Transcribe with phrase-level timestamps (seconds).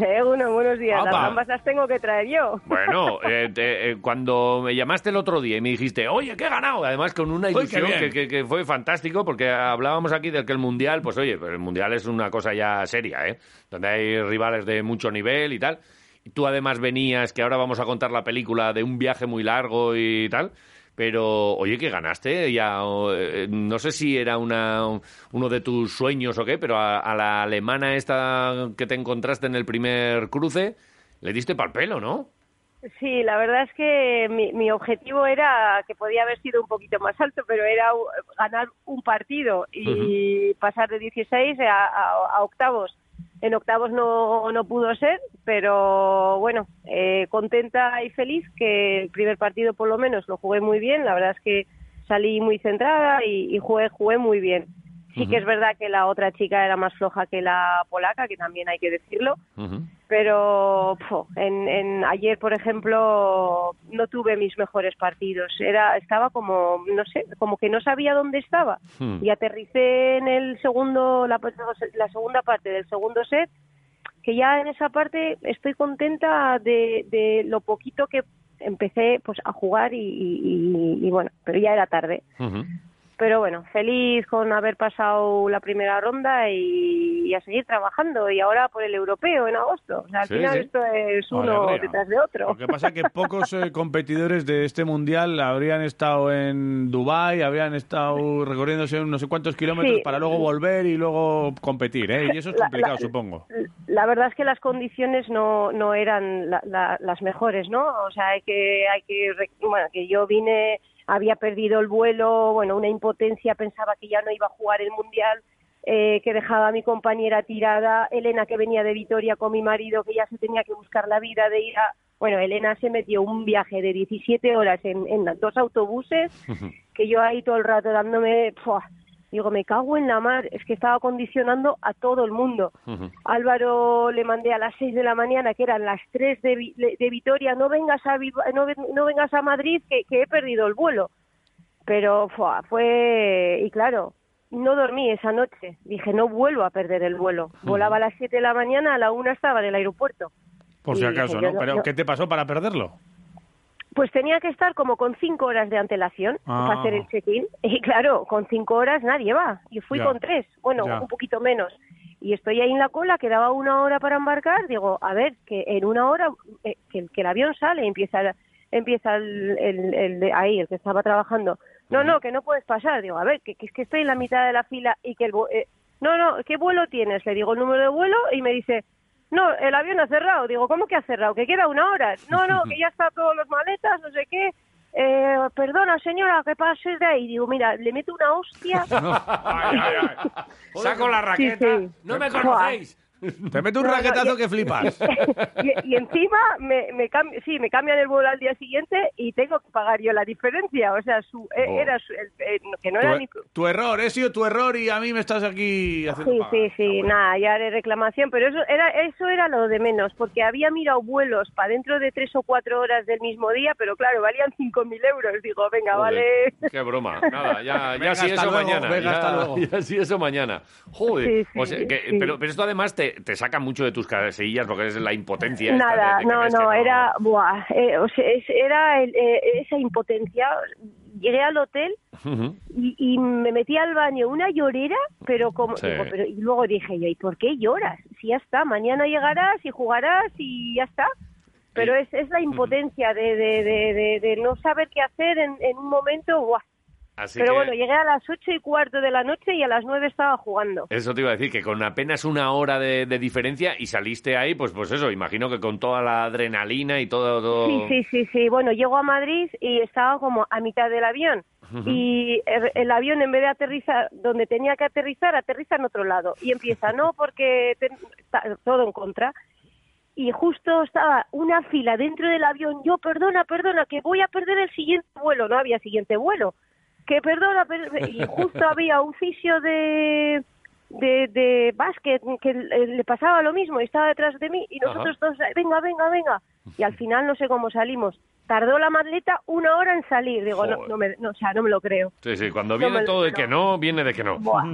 [0.00, 1.00] Eh, uno, buenos días.
[1.00, 1.10] Apa.
[1.10, 2.60] Las gambas las tengo que traer yo.
[2.66, 6.44] Bueno, eh, te- eh, cuando me llamaste el otro día y me dijiste, oye, que
[6.44, 10.44] he ganado, además con una ilusión que, que- que fue fantástico, porque hablábamos aquí de
[10.44, 13.38] que el Mundial, pues oye, pues el Mundial es una cosa ya seria, ¿eh?
[13.70, 15.78] Donde hay rivales de mucho nivel y tal.
[16.24, 19.42] Y tú además venías, que ahora vamos a contar la película de un viaje muy
[19.42, 20.52] largo y tal.
[20.94, 22.80] Pero, oye, que ganaste ya,
[23.12, 25.00] eh, no sé si era una,
[25.32, 29.46] uno de tus sueños o qué, pero a, a la alemana esta que te encontraste
[29.46, 30.76] en el primer cruce,
[31.20, 32.30] le diste pal pelo, ¿no?
[33.00, 36.98] Sí, la verdad es que mi, mi objetivo era, que podía haber sido un poquito
[37.00, 37.92] más alto, pero era
[38.36, 42.94] ganar un partido y pasar de 16 a, a- a octavos.
[43.44, 49.36] En octavos no, no pudo ser, pero bueno, eh, contenta y feliz que el primer
[49.36, 51.04] partido por lo menos lo jugué muy bien.
[51.04, 51.66] La verdad es que
[52.08, 54.64] salí muy centrada y, y jugué, jugué muy bien.
[55.14, 58.38] Sí que es verdad que la otra chica era más floja que la polaca, que
[58.38, 59.34] también hay que decirlo
[60.08, 60.96] pero
[61.36, 67.24] en, en ayer por ejemplo no tuve mis mejores partidos era estaba como no sé
[67.38, 69.18] como que no sabía dónde estaba Hmm.
[69.22, 71.40] y aterricé en el segundo la,
[71.94, 73.48] la segunda parte del segundo set
[74.22, 78.22] que ya en esa parte estoy contenta de, de lo poquito que
[78.60, 80.40] empecé pues a jugar y, y-
[81.02, 82.64] y- y bueno pero ya era tarde Ujú.
[83.16, 88.30] Pero bueno, feliz con haber pasado la primera ronda y, y a seguir trabajando.
[88.30, 90.02] Y ahora por el europeo en agosto.
[90.04, 90.58] O sea, al Sí, final sí.
[90.60, 91.82] esto es uno Alegría.
[91.82, 92.48] detrás de otro.
[92.48, 97.42] Lo que pasa es que pocos eh, competidores de este mundial habrían estado en Dubai,
[97.42, 100.02] habrían estado recorriéndose no sé cuántos kilómetros Sí.
[100.02, 102.30] para luego volver y luego competir, ¿eh?
[102.34, 103.46] Y eso es complicado, la- supongo.
[103.86, 107.84] La verdad es que las condiciones no, no eran la- la- las mejores, ¿no?
[108.06, 112.52] O sea, hay que, hay que, re- bueno, que yo vine, había perdido el vuelo,
[112.52, 115.42] bueno, una impotencia, pensaba que ya no iba a jugar el mundial,
[115.86, 120.02] eh, que dejaba a mi compañera tirada, Elena que venía de Vitoria con mi marido,
[120.02, 123.20] que ya se tenía que buscar la vida de ir a, bueno, Elena se metió
[123.22, 126.32] un viaje de 17 horas en, en dos autobuses,
[126.94, 128.88] que yo ahí todo el rato dándome, ¡fua!
[129.34, 132.70] Digo, me cago en la mar, es que estaba condicionando a todo el mundo.
[133.24, 137.10] Álvaro le mandé a las 6 de la mañana, que eran las 3 de, de
[137.10, 138.16] Vitoria, no vengas a,
[138.54, 141.10] no, ven- no vengas a Madrid, que, que he perdido el vuelo.
[141.84, 142.28] Pero
[142.68, 144.14] fue, y claro,
[144.50, 145.78] no dormí esa noche.
[145.84, 147.50] Dije, no vuelvo a perder el vuelo.
[147.62, 150.30] Volaba a las 7 de la mañana, a la 1 estaba en el aeropuerto.
[150.82, 151.52] Por si acaso, dije, yo ¿no?
[151.54, 152.92] no- Pero no- ¿qué te pasó para perderlo?
[153.94, 156.66] Pues tenía que estar como con cinco horas de antelación Ah.
[156.68, 157.46] para hacer el check-in.
[157.62, 159.60] Y claro, con cinco horas nadie va.
[159.70, 160.04] Y fui Ya.
[160.04, 161.00] con tres, bueno, Ya.
[161.00, 161.72] un poquito menos.
[162.20, 164.66] Y estoy ahí en la cola, quedaba una hora para embarcar.
[164.66, 166.28] Digo, a ver, que en una hora,
[166.64, 168.34] eh, que, el- que el avión sale, empieza,
[168.72, 171.58] empieza el, el- el de ahí, el que estaba trabajando.
[171.90, 173.02] No, no, que no puedes pasar.
[173.02, 175.14] Digo, a ver, que, que es que estoy en la mitad de la fila y
[175.14, 175.32] que el...
[175.52, 175.66] eh,
[176.00, 177.24] no, no, ¿qué vuelo tienes?
[177.26, 178.84] Le digo el número de vuelo y me dice,
[179.30, 180.46] no, el avión ha cerrado.
[180.46, 181.34] Digo, ¿cómo que ha cerrado?
[181.34, 182.14] Que queda una hora.
[182.28, 184.50] No, no, que ya está todas las maletas, no sé qué.
[184.96, 187.26] Eh, perdona, señora, que pases de ahí.
[187.26, 188.84] Digo, mira, le meto una hostia.
[188.90, 190.30] Ay, ay, ay.
[190.82, 191.78] Saco la raqueta.
[191.78, 191.90] sí.
[192.04, 192.96] No me conocéis.
[193.50, 195.00] Te meto un No, no, raquetazo y- que flipas.
[195.62, 197.10] y, y encima me, me
[197.44, 200.92] sí, me cambian el vuelo al día siguiente y tengo que pagar yo la diferencia.
[200.92, 201.80] O sea, su, eh, Oh.
[201.80, 203.28] era su- el- eh, que no era tu, ni...
[203.52, 206.50] tu error, he sido tu error y a mí me estás aquí haciendo Sí, pagar.
[206.50, 210.42] sí, sí, nada, ya haré reclamación, pero eso era, eso era lo de menos, porque
[210.42, 214.20] había mirado vuelos para dentro de tres o cuatro horas del mismo día, pero claro,
[214.22, 215.42] valían 5.000 euros.
[215.42, 216.54] Digo, venga, Joder, vale.
[216.70, 217.20] Qué broma.
[217.30, 218.88] Nada, ya, Venga, ya sí hasta eso luego, mañana.
[218.88, 219.58] venga, ya, hasta luego.
[219.70, 220.62] ya sí eso mañana.
[220.92, 221.26] Joder.
[221.28, 222.16] Sí, sí, O sea, que- sí.
[222.18, 225.72] pero, pero esto además te, te saca mucho de tus casillas porque es la impotencia.
[225.72, 229.14] de- Nada, de que no, que no, era, buah, eh, o sea, es- era el-
[229.14, 230.48] eh, esa impotencia.
[231.20, 231.94] Llegué al hotel
[232.76, 235.86] y, y me metí al baño una llorera, pero como Sí.
[235.88, 237.98] digo, pero y luego dije yo, ¿y por qué lloras?
[238.20, 241.06] Si ya está, mañana llegarás y jugarás y ya está.
[241.72, 245.56] Pero es, es la impotencia de, de, de, de, de no saber qué hacer en,
[245.60, 246.60] en un momento, buah.
[247.16, 249.68] Así Pero que bueno, llegué a las ocho y cuarto de la noche y a
[249.68, 250.86] las nueve estaba jugando.
[250.90, 254.36] eso te iba a decir, que con apenas una hora de, de diferencia y saliste
[254.36, 257.40] ahí, pues pues eso, imagino que con toda la adrenalina y todo...
[257.40, 257.66] todo...
[257.68, 258.48] Sí, sí, sí, sí.
[258.48, 261.44] Bueno, llego a Madrid y estaba como a mitad del avión.
[261.86, 266.04] Y el, el avión, en vez de aterrizar donde tenía que aterrizar, aterriza en otro
[266.04, 266.34] lado.
[266.40, 267.88] Y empieza, no, porque te-
[268.64, 269.32] todo en contra.
[270.14, 272.80] y justo estaba una fila dentro del avión.
[272.84, 275.48] Yo, perdona, perdona, que voy a perder el siguiente vuelo.
[275.48, 276.54] No había siguiente vuelo.
[277.06, 280.42] Que perdona, per- y justo había un fisio de
[280.90, 284.78] de, de básquet que le le pasaba lo mismo y estaba detrás de mí y
[284.78, 286.42] nosotros todos, venga, venga, venga.
[286.78, 288.18] Y al final no sé cómo salimos.
[288.46, 290.44] Tardó la maleta una hora en salir.
[290.44, 292.12] Digo, no, no, me, no, o sea, no me lo creo.
[292.20, 294.38] Sí, sí, cuando viene todo de que no, viene de que no.
[294.38, 294.64] Buah.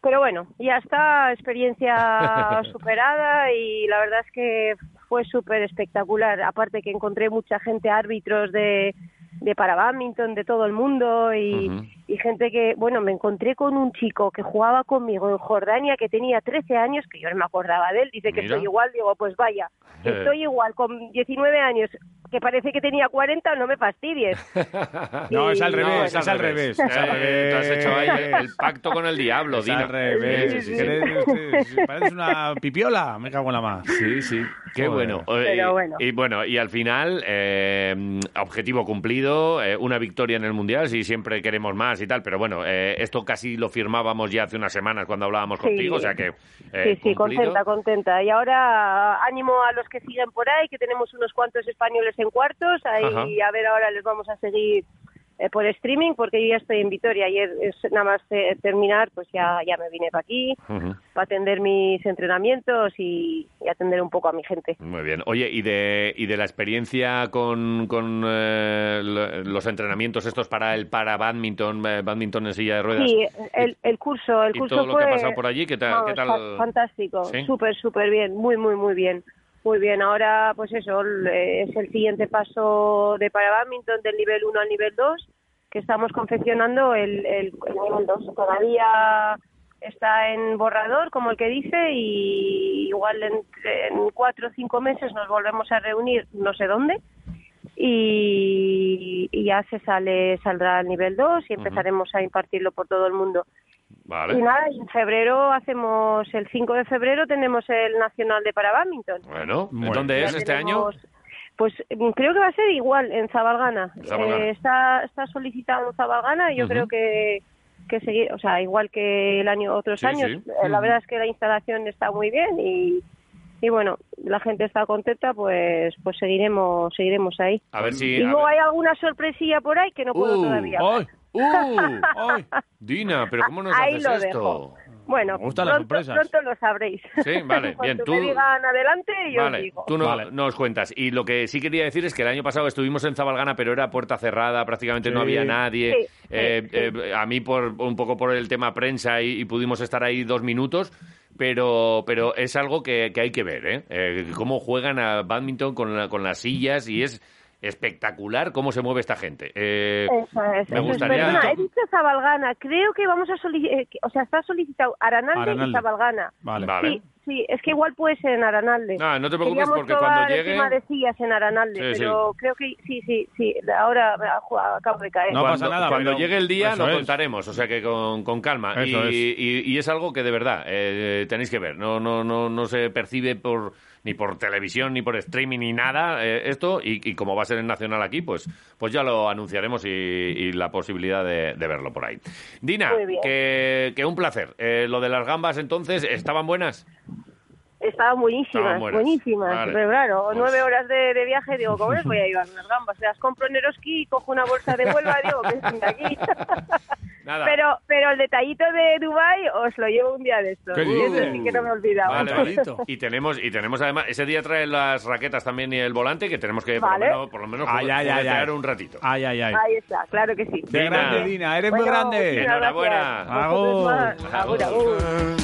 [0.00, 4.74] Pero bueno, ya está, experiencia superada y la verdad es que
[5.08, 6.42] fue súper espectacular.
[6.42, 8.94] Aparte que encontré mucha gente, árbitros de,
[9.42, 11.84] de para badminton de todo el mundo y, Ujú.
[12.06, 16.08] y gente que, bueno, me encontré con un chico que jugaba conmigo en Jordania que
[16.08, 19.14] tenía 13 años, que yo no me acordaba de él, dice que estoy igual, digo,
[19.16, 19.68] pues vaya,
[20.04, 20.14] Eh.
[20.18, 21.90] estoy igual con 19 años,
[22.30, 24.38] que parece que tenía 40, no me fastidies.
[25.30, 26.78] No, es al Y- revés, No, es al revés.
[26.78, 27.08] Eh, es al
[27.50, 28.40] Tú has hecho ahí revés.
[28.40, 29.80] el pacto con el diablo, Es Dina.
[29.80, 30.64] al revés.
[30.64, 31.76] Sí, sí, sí.
[31.86, 33.18] Pareces una pipiola.
[33.18, 33.86] Me cago en la más.
[33.86, 34.40] Sí, sí,
[34.74, 35.08] qué Joder.
[35.12, 35.24] bueno.
[35.26, 35.96] Pero Eh, bueno.
[35.98, 39.31] Y bueno, y al final, eh, objetivo cumplido,
[39.62, 42.94] eh, una victoria en el Mundial, si siempre queremos más y tal, pero bueno, eh,
[42.98, 45.66] esto casi lo firmábamos ya hace unas semanas cuando hablábamos Sí.
[45.68, 46.28] contigo, o sea que...
[46.72, 47.42] eh, sí, sí, cumplido.
[47.44, 48.22] contenta, contenta.
[48.22, 52.30] Y ahora ánimo a los que siguen por ahí, que tenemos unos cuantos españoles en
[52.30, 52.84] cuartos.
[52.86, 53.22] Ahí Ajá.
[53.22, 54.84] a ver, ahora les vamos a seguir
[55.42, 57.26] eh, por streaming, porque yo ya estoy en Vitoria.
[57.26, 60.54] Ayer es nada más eh, terminar, pues ya, ya me vine para aquí,
[61.12, 64.76] para atender mis entrenamientos y, y atender un poco a mi gente.
[64.78, 65.22] Muy bien.
[65.26, 70.74] Oye, ¿y de, y de la experiencia con, con eh, lo- los entrenamientos estos para
[70.74, 73.10] el para badminton, eh, badminton en silla de ruedas?
[73.10, 75.66] Sí, el, el curso, el y curso todo lo fue que ha pasado por allí,
[75.66, 75.90] ¿qué tal?
[75.90, 76.28] vamos, qué tal?
[76.28, 77.44] fa- fantástico, ¿Sí?
[77.46, 79.24] súper, súper bien, muy, muy, muy bien.
[79.64, 84.44] Muy bien, ahora pues eso, eh, es el siguiente paso de para badminton del nivel
[84.44, 85.28] 1 al nivel 2,
[85.70, 88.34] que estamos confeccionando el, el, el nivel 2.
[88.34, 89.36] Todavía
[89.80, 93.32] está en borrador, como el que dice, y igual en,
[93.64, 97.00] en cuatro o cinco meses nos volvemos a reunir, no sé dónde,
[97.76, 103.06] y, y ya se sale saldrá al nivel 2 y empezaremos a impartirlo por todo
[103.06, 103.46] el mundo.
[104.12, 104.38] Vale.
[104.38, 109.22] Y nada, en febrero hacemos, el 5 de febrero tenemos el Nacional de para badminton.
[109.26, 109.94] Bueno, Bueno.
[109.94, 110.90] ¿dónde Ya es este año?
[111.56, 113.92] Pues mm, creo que va a ser igual en Zabalgana.
[113.96, 117.42] Eh, está, está solicitado en Zabalgana y yo creo que
[117.88, 120.30] que seguir, o sea, igual que el año otros Sí, años.
[120.44, 120.50] sí.
[120.62, 123.00] Eh, La verdad es que la instalación está muy bien y
[123.62, 127.62] y bueno, la gente está contenta, pues pues seguiremos seguiremos ahí.
[127.72, 128.16] A ver si...
[128.16, 130.78] y a luego ver- hay alguna sorpresilla por ahí que no puedo Uh, todavía.
[130.82, 131.06] ¡Ay!
[131.32, 131.40] ¡Uh!
[132.16, 132.44] ¡Ay!
[132.78, 134.26] Dina, pero ¿cómo nos Ahí haces lo esto?
[134.26, 134.74] dejo.
[135.04, 137.02] Bueno, pronto, pronto lo sabréis.
[137.24, 139.84] Sí, vale, bien, tú- me digan adelante, os Vale, digo.
[139.86, 140.30] tú no- Vale.
[140.30, 140.92] nos cuentas.
[140.96, 143.72] Y lo que sí quería decir es que el año pasado estuvimos en Zabalgana, pero
[143.72, 145.92] era puerta cerrada, prácticamente no había nadie.
[145.92, 146.76] Sí, sí, Eh, sí.
[147.08, 150.22] eh, a mí, por un poco por el tema prensa, y, y pudimos estar ahí
[150.24, 150.92] dos minutos.
[151.42, 153.82] Pero, pero es algo que, que hay que ver, ¿eh?
[153.90, 157.20] Eh, Cómo juegan a badminton con, la- con las sillas y es
[157.60, 159.50] espectacular cómo se mueve esta gente.
[159.56, 160.20] Eh, Eso
[160.54, 160.98] es, me eso es.
[160.98, 162.54] Perdona, he dicho Zabalgana.
[162.56, 165.70] Creo que vamos a solicitar, o sea, está solicitado Aranalde, Aranalde.
[165.70, 166.32] y Zabalgana.
[166.42, 166.66] Vale.
[166.66, 167.02] Vale.
[167.24, 168.96] Sí, es que igual puede ser en Aranalde.
[168.98, 170.50] No, no te preocupes Queríamos porque cuando el llegue...
[170.52, 171.98] tema de sillas en Aranalde, Sí, sí.
[172.00, 173.54] pero creo que sí, sí, sí.
[173.78, 174.16] Ahora
[174.76, 175.32] acabo de caer.
[175.32, 178.24] No cuando, pasa nada, Cuando pero- llegue el día lo contaremos, o sea que con,
[178.24, 178.74] con calma.
[178.84, 179.12] Y, es.
[179.14, 181.76] y- y es algo que de verdad eh, tenéis que ver.
[181.76, 183.72] No, no, no, no se percibe por
[184.04, 186.80] ni por televisión, ni por streaming, ni nada eh, esto.
[186.82, 189.88] Y, y como va a ser en Nacional aquí, pues, pues ya lo anunciaremos y,
[189.88, 192.18] y la posibilidad de, de verlo por ahí.
[192.60, 192.90] Dina,
[193.22, 194.56] que, que un placer.
[194.58, 196.84] Eh, lo de las gambas entonces, ¿estaban buenas?
[197.82, 199.54] Estaban buenísimas, Estaban buenísimas.
[199.54, 199.72] Vale.
[199.72, 202.68] Pero claro, Pues- nueve horas de, de viaje, digo, ¿cómo les voy a llevar unas
[202.68, 202.98] gambas?
[203.00, 206.18] Las compro en Eroski, cojo una bolsa de Huelva, digo, que es de aquí.
[207.24, 207.44] Nada.
[207.44, 210.74] Pero, pero el detallito de Dubai os lo llevo un día de estos.
[210.74, 212.10] ¿Qué Y eso sí que no me he olvidado.
[212.12, 212.56] Vale.
[212.88, 216.38] Y tenemos, y tenemos además, ese día traen las raquetas también y el volante, que
[216.38, 217.06] tenemos que Vale.
[217.06, 218.98] por lo menos, por lo menos Ay, ay, ay, un ratito.
[219.02, 219.54] Ay, ay, ay.
[219.54, 220.62] Ahí está, claro que sí.
[220.66, 220.90] Dina.
[220.90, 221.58] grande, Dina.
[221.58, 222.18] Eres muy Bueno, grande.
[222.18, 223.22] muchísimas Enhorabuena.
[224.42, 225.36] Agur, agur.